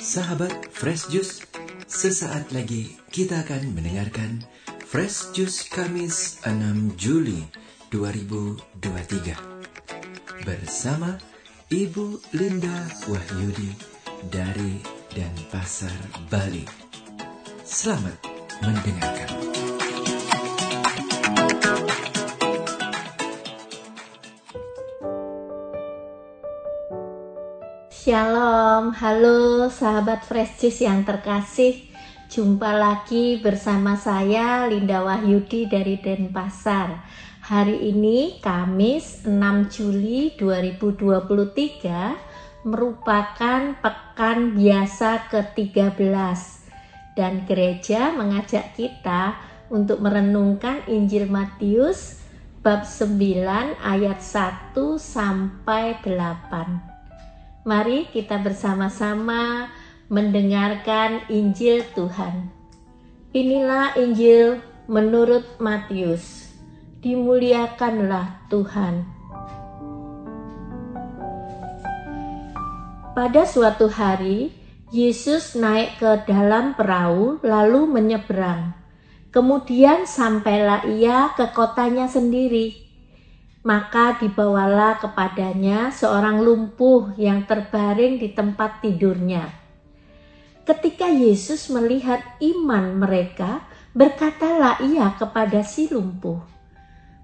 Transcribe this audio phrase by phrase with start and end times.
[0.00, 1.44] Sahabat Fresh Juice,
[1.84, 4.40] sesaat lagi kita akan mendengarkan
[4.88, 7.44] Fresh Juice Kamis 6 Juli
[7.92, 11.20] 2023 bersama
[11.68, 13.72] Ibu Linda Wahyudi
[14.32, 14.80] dari
[15.12, 15.92] Denpasar,
[16.32, 16.64] Bali.
[17.64, 18.16] Selamat
[18.64, 19.81] mendengarkan.
[28.02, 31.86] Shalom, halo sahabat Fresh Juice yang terkasih.
[32.26, 36.98] Jumpa lagi bersama saya Linda Wahyudi dari Denpasar.
[37.46, 46.02] Hari ini Kamis 6 Juli 2023 merupakan pekan biasa ke-13
[47.14, 49.38] dan gereja mengajak kita
[49.70, 52.18] untuk merenungkan Injil Matius
[52.66, 56.91] bab 9 ayat 1 sampai 8.
[57.62, 59.70] Mari kita bersama-sama
[60.10, 62.50] mendengarkan Injil Tuhan.
[63.30, 64.58] Inilah Injil
[64.90, 66.50] menurut Matius.
[67.06, 69.06] Dimuliakanlah Tuhan.
[73.14, 74.50] Pada suatu hari,
[74.90, 78.74] Yesus naik ke dalam perahu lalu menyeberang.
[79.30, 82.82] Kemudian sampailah ia ke kotanya sendiri
[83.62, 89.46] maka dibawalah kepadanya seorang lumpuh yang terbaring di tempat tidurnya.
[90.66, 93.62] Ketika Yesus melihat iman mereka,
[93.94, 96.42] berkatalah ia kepada si lumpuh,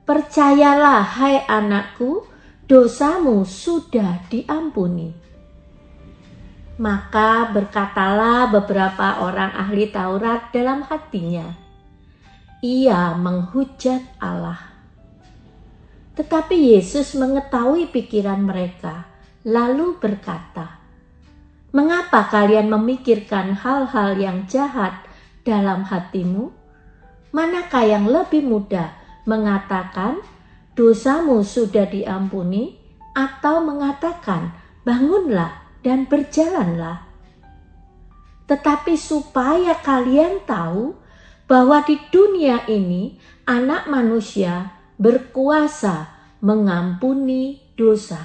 [0.07, 2.27] "Percayalah, hai anakku,
[2.71, 5.15] dosamu sudah diampuni."
[6.79, 11.51] Maka berkatalah beberapa orang ahli Taurat dalam hatinya,
[12.63, 14.68] "Ia menghujat Allah."
[16.29, 19.09] Tetapi Yesus mengetahui pikiran mereka,
[19.49, 20.77] lalu berkata,
[21.73, 25.09] "Mengapa kalian memikirkan hal-hal yang jahat
[25.41, 26.53] dalam hatimu?
[27.33, 28.93] Manakah yang lebih mudah
[29.25, 30.21] mengatakan,
[30.77, 32.77] 'Dosamu sudah diampuni',
[33.17, 34.53] atau mengatakan,
[34.85, 37.09] 'Bangunlah dan berjalanlah'?"
[38.53, 40.93] Tetapi supaya kalian tahu
[41.49, 43.17] bahwa di dunia ini
[43.49, 48.23] Anak Manusia berkuasa mengampuni dosa.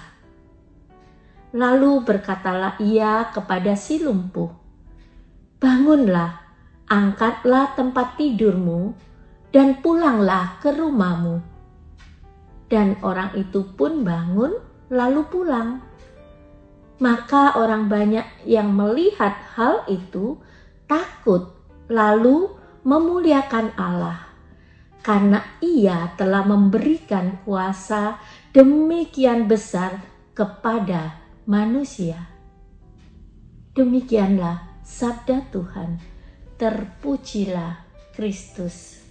[1.54, 4.50] Lalu berkatalah ia kepada si lumpuh,
[5.58, 6.42] "Bangunlah,
[6.90, 8.94] angkatlah tempat tidurmu,
[9.54, 11.42] dan pulanglah ke rumahmu."
[12.70, 14.58] Dan orang itu pun bangun,
[14.90, 15.82] lalu pulang.
[16.98, 20.42] Maka orang banyak yang melihat hal itu
[20.90, 21.54] takut,
[21.86, 22.50] lalu
[22.82, 24.33] memuliakan Allah
[25.04, 28.24] karena ia telah memberikan kuasa
[28.56, 30.00] demikian besar
[30.32, 32.32] kepada manusia.
[33.76, 36.00] Demikianlah sabda Tuhan.
[36.56, 37.84] Terpujilah
[38.16, 39.04] Kristus.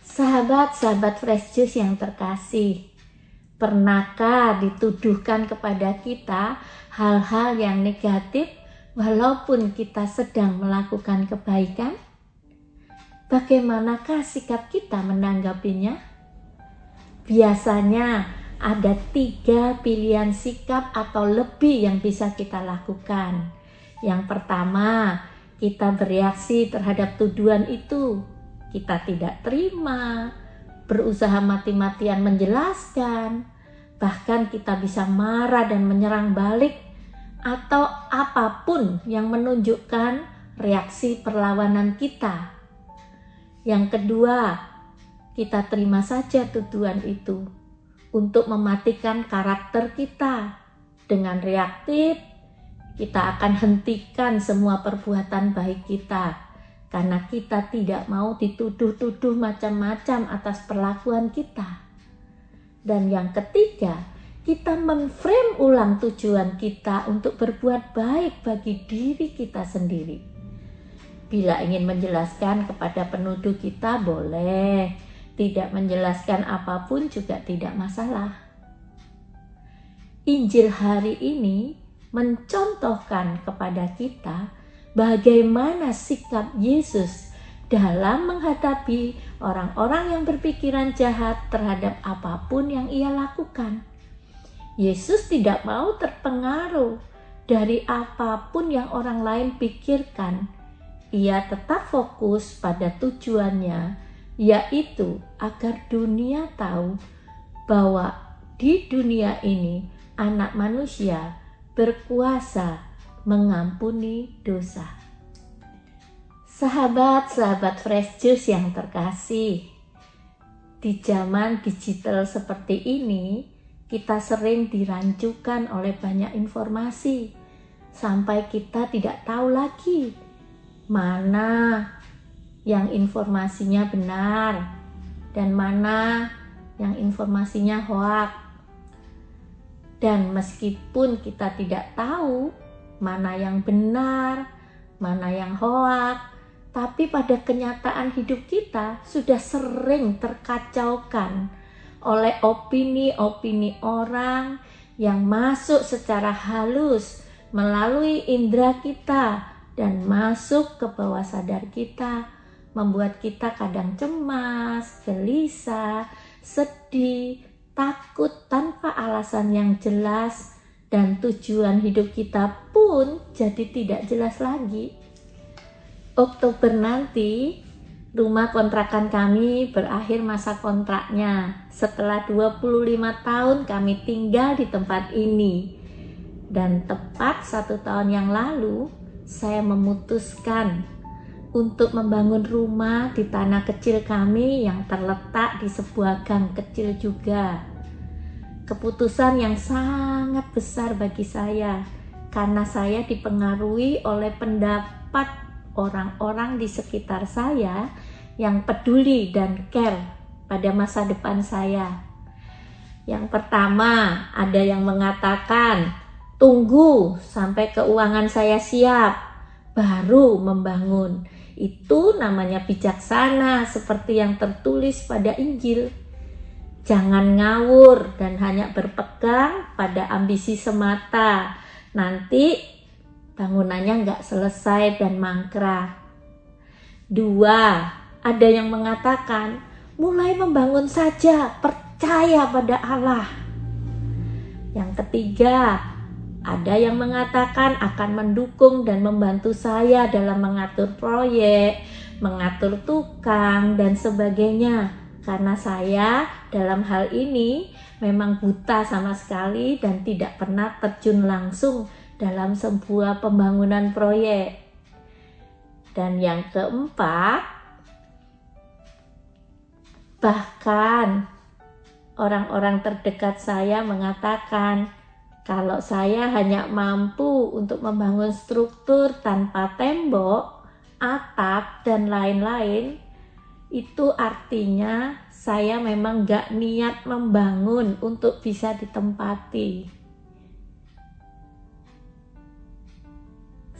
[0.00, 2.88] Sahabat-sahabat Fresh Juice yang terkasih,
[3.60, 6.56] pernahkah dituduhkan kepada kita
[6.96, 8.48] hal-hal yang negatif
[8.96, 11.94] walaupun kita sedang melakukan kebaikan?
[13.30, 15.94] Bagaimanakah sikap kita menanggapinya?
[17.30, 18.26] Biasanya
[18.58, 23.54] ada tiga pilihan sikap atau lebih yang bisa kita lakukan.
[24.02, 25.22] Yang pertama,
[25.62, 28.18] kita bereaksi terhadap tuduhan itu.
[28.74, 30.34] Kita tidak terima,
[30.90, 33.46] berusaha mati-matian menjelaskan,
[34.02, 36.74] bahkan kita bisa marah dan menyerang balik,
[37.46, 40.26] atau apa pun yang menunjukkan
[40.58, 42.59] reaksi perlawanan kita
[43.60, 44.56] yang kedua,
[45.36, 47.44] kita terima saja tuduhan itu
[48.10, 50.56] untuk mematikan karakter kita.
[51.10, 52.22] Dengan reaktif,
[52.94, 56.38] kita akan hentikan semua perbuatan baik kita
[56.90, 61.82] karena kita tidak mau dituduh-tuduh macam-macam atas perlakuan kita.
[62.82, 64.06] Dan yang ketiga,
[64.46, 70.29] kita menframe ulang tujuan kita untuk berbuat baik bagi diri kita sendiri.
[71.30, 74.98] Bila ingin menjelaskan kepada penuduh kita boleh,
[75.38, 78.34] tidak menjelaskan apa pun juga tidak masalah.
[80.26, 81.78] Injil hari ini
[82.10, 84.50] mencontohkan kepada kita
[84.98, 87.30] bagaimana sikap Yesus
[87.70, 93.86] dalam menghadapi orang-orang yang berpikiran jahat terhadap apa pun yang ia lakukan.
[94.74, 96.98] Yesus tidak mau terpengaruh
[97.46, 100.59] dari apa pun yang orang lain pikirkan
[101.10, 103.98] ia tetap fokus pada tujuannya,
[104.38, 106.94] yaitu agar dunia tahu
[107.66, 108.14] bahwa
[108.56, 111.38] di dunia ini anak manusia
[111.74, 112.78] berkuasa
[113.26, 114.86] mengampuni dosa.
[116.46, 119.64] Sahabat-sahabat Fresh Juice yang terkasih,
[120.80, 123.48] di zaman digital seperti ini,
[123.88, 127.32] kita sering dirancukan oleh banyak informasi
[127.90, 130.29] sampai kita tidak tahu lagi
[130.90, 131.86] mana
[132.66, 134.74] yang informasinya benar
[135.30, 136.26] dan mana
[136.82, 138.30] yang informasinya hoak.
[140.02, 142.50] Dan meskipun kita tidak tahu
[142.98, 144.50] mana yang benar,
[144.98, 146.18] mana yang hoak,
[146.74, 151.52] tapi pada kenyataan hidup kita sudah sering terkacaukan
[152.00, 154.56] oleh opini-opini orang
[154.96, 157.20] yang masuk secara halus
[157.52, 159.49] melalui indera kita
[159.80, 162.28] dan masuk ke bawah sadar kita,
[162.76, 166.04] membuat kita kadang cemas, gelisah,
[166.44, 167.40] sedih,
[167.72, 170.52] takut tanpa alasan yang jelas,
[170.92, 174.92] dan tujuan hidup kita pun jadi tidak jelas lagi.
[176.12, 177.64] Oktober nanti,
[178.12, 181.64] rumah kontrakan kami berakhir masa kontraknya.
[181.72, 185.80] Setelah 25 tahun kami tinggal di tempat ini.
[186.50, 188.99] Dan tepat satu tahun yang lalu,
[189.30, 190.82] saya memutuskan
[191.54, 197.62] untuk membangun rumah di tanah kecil kami yang terletak di sebuah gang kecil juga.
[198.66, 201.86] Keputusan yang sangat besar bagi saya
[202.34, 205.26] karena saya dipengaruhi oleh pendapat
[205.78, 207.90] orang-orang di sekitar saya
[208.34, 209.98] yang peduli dan care
[210.50, 212.02] pada masa depan saya.
[213.06, 215.90] Yang pertama, ada yang mengatakan,
[216.40, 219.12] "Tunggu sampai keuangan saya siap,
[219.76, 221.28] baru membangun."
[221.60, 225.92] Itu namanya bijaksana seperti yang tertulis pada Injil.
[226.88, 231.60] Jangan ngawur dan hanya berpegang pada ambisi semata.
[231.92, 232.56] Nanti
[233.36, 236.00] bangunannya nggak selesai dan mangkrak.
[237.12, 237.92] Dua,
[238.24, 239.60] ada yang mengatakan
[240.00, 243.28] mulai membangun saja, percaya pada Allah.
[244.72, 245.76] Yang ketiga,
[246.50, 251.78] ada yang mengatakan akan mendukung dan membantu saya dalam mengatur proyek,
[252.18, 254.90] mengatur tukang, dan sebagainya.
[255.22, 257.70] Karena saya dalam hal ini
[258.02, 261.86] memang buta sama sekali dan tidak pernah terjun langsung
[262.18, 264.58] dalam sebuah pembangunan proyek.
[265.94, 267.46] Dan yang keempat,
[270.18, 271.30] bahkan
[272.18, 274.90] orang-orang terdekat saya mengatakan,
[275.40, 280.68] kalau saya hanya mampu untuk membangun struktur tanpa tembok,
[281.00, 283.00] atap, dan lain-lain,
[283.72, 289.88] itu artinya saya memang gak niat membangun untuk bisa ditempati.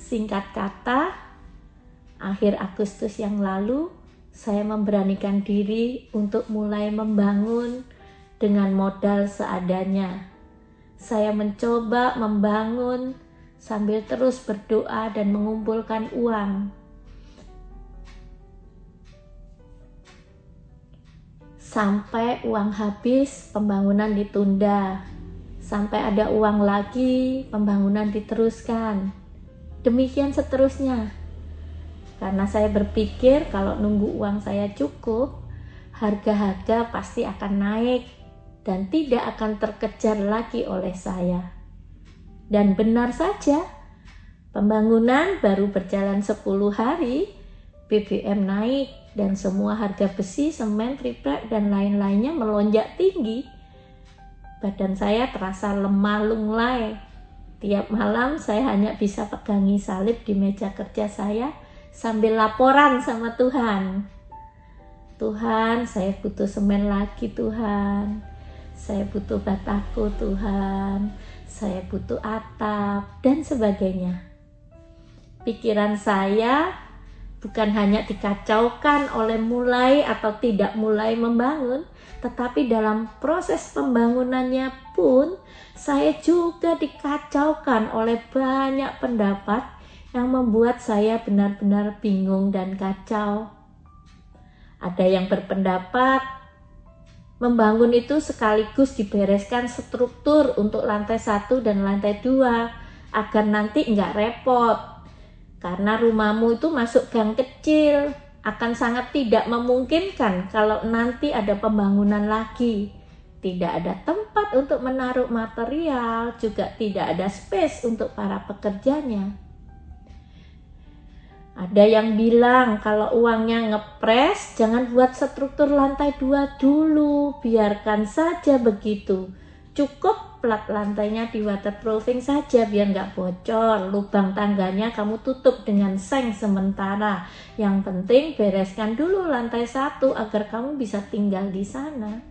[0.01, 1.12] Singkat kata,
[2.19, 3.93] akhir Agustus yang lalu,
[4.33, 7.85] saya memberanikan diri untuk mulai membangun
[8.41, 10.30] dengan modal seadanya
[11.00, 13.17] saya mencoba membangun
[13.56, 16.69] sambil terus berdoa dan mengumpulkan uang.
[21.56, 25.00] Sampai uang habis, pembangunan ditunda.
[25.62, 29.14] Sampai ada uang lagi, pembangunan diteruskan.
[29.80, 31.14] Demikian seterusnya.
[32.21, 35.40] Karena saya berpikir kalau nunggu uang saya cukup,
[35.97, 38.20] harga-harga pasti akan naik
[38.64, 41.57] dan tidak akan terkejar lagi oleh saya.
[42.50, 43.62] Dan benar saja,
[44.50, 46.43] pembangunan baru berjalan 10
[46.75, 47.31] hari,
[47.87, 53.47] BBM naik dan semua harga besi, semen, triplek dan lain-lainnya melonjak tinggi.
[54.61, 56.99] Badan saya terasa lemah lunglai.
[57.61, 61.52] Tiap malam saya hanya bisa pegangi salib di meja kerja saya
[61.93, 64.09] sambil laporan sama Tuhan.
[65.21, 68.29] Tuhan, saya butuh semen lagi Tuhan
[68.80, 71.12] saya butuh bataku Tuhan,
[71.44, 74.25] saya butuh atap, dan sebagainya.
[75.44, 76.72] Pikiran saya
[77.44, 81.84] bukan hanya dikacaukan oleh mulai atau tidak mulai membangun,
[82.25, 85.37] tetapi dalam proses pembangunannya pun
[85.76, 89.60] saya juga dikacaukan oleh banyak pendapat
[90.16, 93.52] yang membuat saya benar-benar bingung dan kacau.
[94.80, 96.39] Ada yang berpendapat
[97.40, 102.68] Membangun itu sekaligus dibereskan struktur untuk lantai satu dan lantai dua
[103.16, 104.76] agar nanti nggak repot.
[105.56, 108.12] Karena rumahmu itu masuk gang kecil,
[108.44, 112.92] akan sangat tidak memungkinkan kalau nanti ada pembangunan lagi.
[113.40, 119.32] tidak ada tempat untuk menaruh material, juga tidak ada space untuk para pekerjanya.
[121.59, 129.28] Ada yang bilang kalau uangnya ngepres, jangan buat struktur lantai dua dulu, biarkan saja begitu.
[129.71, 133.92] Cukup plat lantainya di waterproofing saja biar nggak bocor.
[133.92, 137.28] Lubang tangganya kamu tutup dengan seng sementara.
[137.61, 142.29] Yang penting bereskan dulu lantai satu agar kamu bisa tinggal di sana.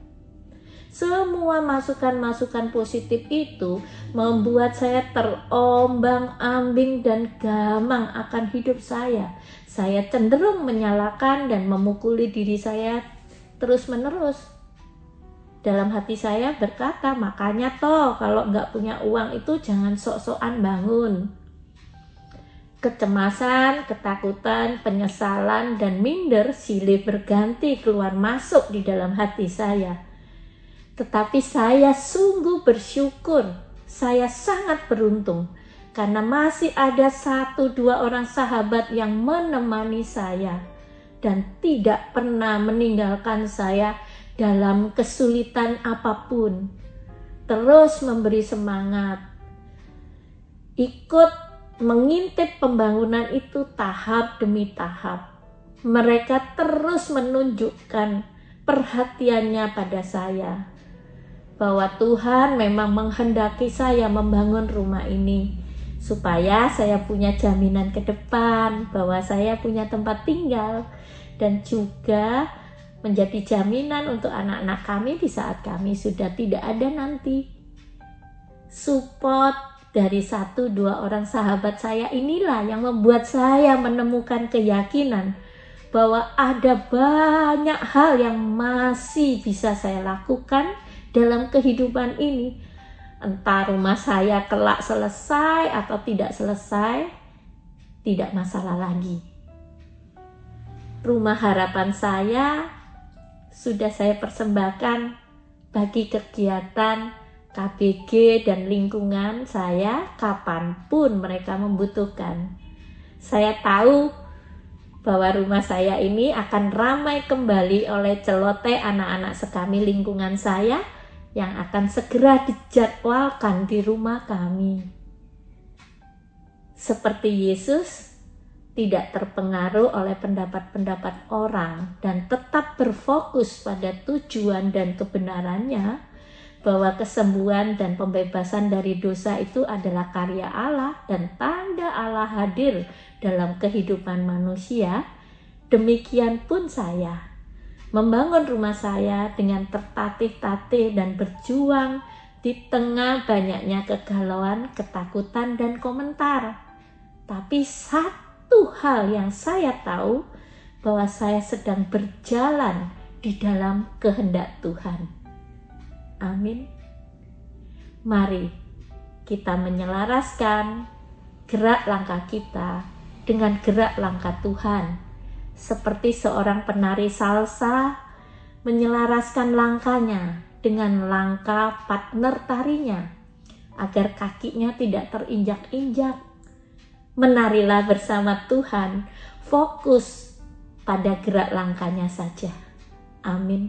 [0.90, 3.78] Semua masukan-masukan positif itu
[4.10, 9.38] membuat saya terombang-ambing dan gamang akan hidup saya.
[9.70, 13.06] Saya cenderung menyalahkan dan memukuli diri saya
[13.62, 14.50] terus-menerus.
[15.62, 21.30] Dalam hati saya berkata, makanya toh kalau nggak punya uang itu jangan sok-sokan bangun.
[22.82, 30.09] Kecemasan, ketakutan, penyesalan, dan minder silih berganti keluar masuk di dalam hati saya
[31.00, 33.48] tetapi saya sungguh bersyukur,
[33.88, 35.48] saya sangat beruntung
[35.96, 40.60] karena masih ada satu dua orang sahabat yang menemani saya
[41.24, 43.96] dan tidak pernah meninggalkan saya
[44.36, 46.68] dalam kesulitan apa pun.
[47.48, 49.24] Terus memberi semangat,
[50.76, 51.32] ikut
[51.80, 55.32] mengintip pembangunan itu tahap demi tahap.
[55.80, 58.28] Mereka terus menunjukkan
[58.68, 60.69] perhatiannya pada saya
[61.60, 65.60] bahwa Tuhan memang menghendaki saya membangun rumah ini
[66.00, 70.88] supaya saya punya jaminan ke depan bahwa saya punya tempat tinggal
[71.36, 72.48] dan juga
[73.04, 77.48] menjadi jaminan untuk anak-anak kami di saat kami sudah tidak ada nanti.
[78.72, 85.36] Support dari satu dua orang sahabat saya inilah yang membuat saya menemukan keyakinan
[85.90, 90.70] bahwa ada banyak hal yang masih bisa saya lakukan
[91.16, 92.60] dalam kehidupan ini.
[93.20, 97.12] Entah rumah saya kelak selesai atau tidak selesai,
[98.08, 99.20] tidak masalah lagi.
[101.04, 102.68] Rumah harapan saya
[103.52, 105.20] sudah saya persembahkan
[105.76, 107.12] bagi kegiatan
[107.50, 112.56] KBG dan lingkungan saya kapan pun mereka membutuhkan.
[113.20, 114.16] Saya tahu
[115.04, 120.80] bahwa rumah saya ini akan ramai kembali oleh celote anak-anak sekami lingkungan saya
[121.38, 124.82] yang akan segera dijadwalkan di rumah kami.
[126.74, 128.16] Seperti Yesus,
[128.74, 136.00] tidak terpengaruh oleh pendapat-pendapat orang dan tetap berfokus pada tujuan dan kebenarannya,
[136.60, 142.84] bahwa kesembuhan dan pembebasan dari dosa itu adalah karya Allah dan tanda Allah hadir
[143.24, 145.08] dalam kehidupan manusia.
[145.72, 147.29] Demikian pun saya
[147.90, 152.06] membangun rumah saya dengan tertatih-tatih dan berjuang
[152.40, 156.56] di tengah banyaknya kegalauan, ketakutan, dan komentar.
[157.26, 160.24] Tapi satu hal yang saya tahu
[160.80, 162.88] bahwa saya sedang berjalan
[163.20, 165.12] di dalam kehendak Tuhan.
[166.24, 166.68] Amin.
[168.08, 168.48] Mari
[169.28, 170.88] kita menyelaraskan
[171.50, 172.86] gerak langkah kita
[173.28, 175.09] dengan gerak langkah Tuhan
[175.60, 178.00] seperti seorang penari salsa
[178.64, 183.02] menyelaraskan langkahnya dengan langkah partner tarinya
[183.76, 186.16] agar kakinya tidak terinjak-injak.
[187.20, 189.04] Menarilah bersama Tuhan,
[189.44, 190.40] fokus
[190.88, 192.52] pada gerak langkahnya saja.
[193.24, 193.68] Amin.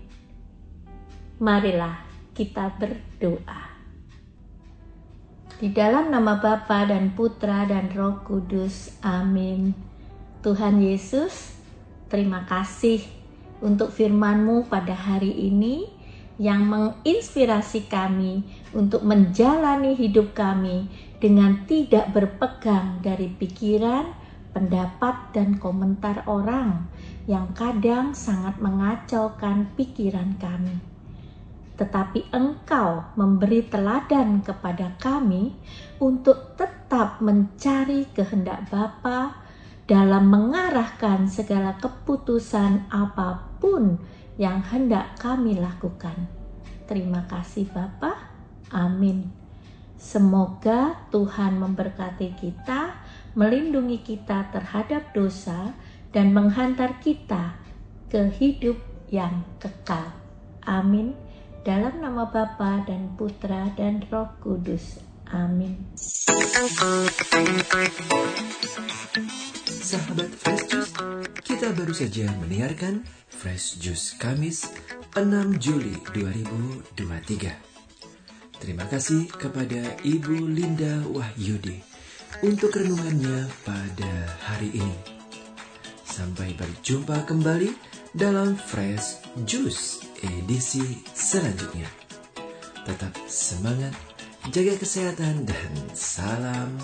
[1.42, 3.70] Marilah kita berdoa.
[5.60, 8.96] Di dalam nama Bapa dan Putra dan Roh Kudus.
[9.04, 9.76] Amin.
[10.40, 11.59] Tuhan Yesus,
[12.10, 13.06] Terima kasih
[13.62, 15.86] untuk firman-Mu pada hari ini
[16.42, 18.42] yang menginspirasi kami
[18.74, 20.90] untuk menjalani hidup kami
[21.22, 24.10] dengan tidak berpegang dari pikiran,
[24.50, 26.90] pendapat, dan komentar orang
[27.30, 30.82] yang kadang sangat mengacaukan pikiran kami.
[31.78, 35.54] Tetapi Engkau memberi teladan kepada kami
[36.02, 39.39] untuk tetap mencari kehendak Bapa
[39.90, 43.98] dalam mengarahkan segala keputusan apa pun
[44.38, 46.30] yang hendak kami lakukan.
[46.86, 48.14] Terima kasih Bapak.
[48.70, 49.34] Amin.
[49.98, 53.02] Semoga Tuhan memberkati kita,
[53.34, 55.74] melindungi kita terhadap dosa,
[56.14, 57.58] dan menghantar kita
[58.06, 58.78] ke hidup
[59.10, 60.14] yang kekal.
[60.62, 61.18] Amin.
[61.66, 65.02] Dalam nama Bapa dan Putra dan Roh Kudus.
[65.34, 65.82] Amin.
[69.80, 70.92] Sahabat Fresh Juice,
[71.40, 73.00] kita baru saja mendengarkan
[73.32, 74.68] Fresh Juice Kamis
[75.16, 78.60] 6 Juli 2023.
[78.60, 81.80] Terima kasih kepada Ibu Linda Wahyudi
[82.44, 84.12] untuk renungannya pada
[84.52, 85.00] hari ini.
[86.04, 87.72] Sampai berjumpa kembali
[88.12, 91.88] dalam Fresh Juice edisi selanjutnya.
[92.84, 93.96] Tetap semangat,
[94.52, 96.76] jaga kesehatan, dan salam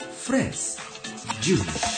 [0.00, 0.80] Fresh
[1.44, 1.97] Juice.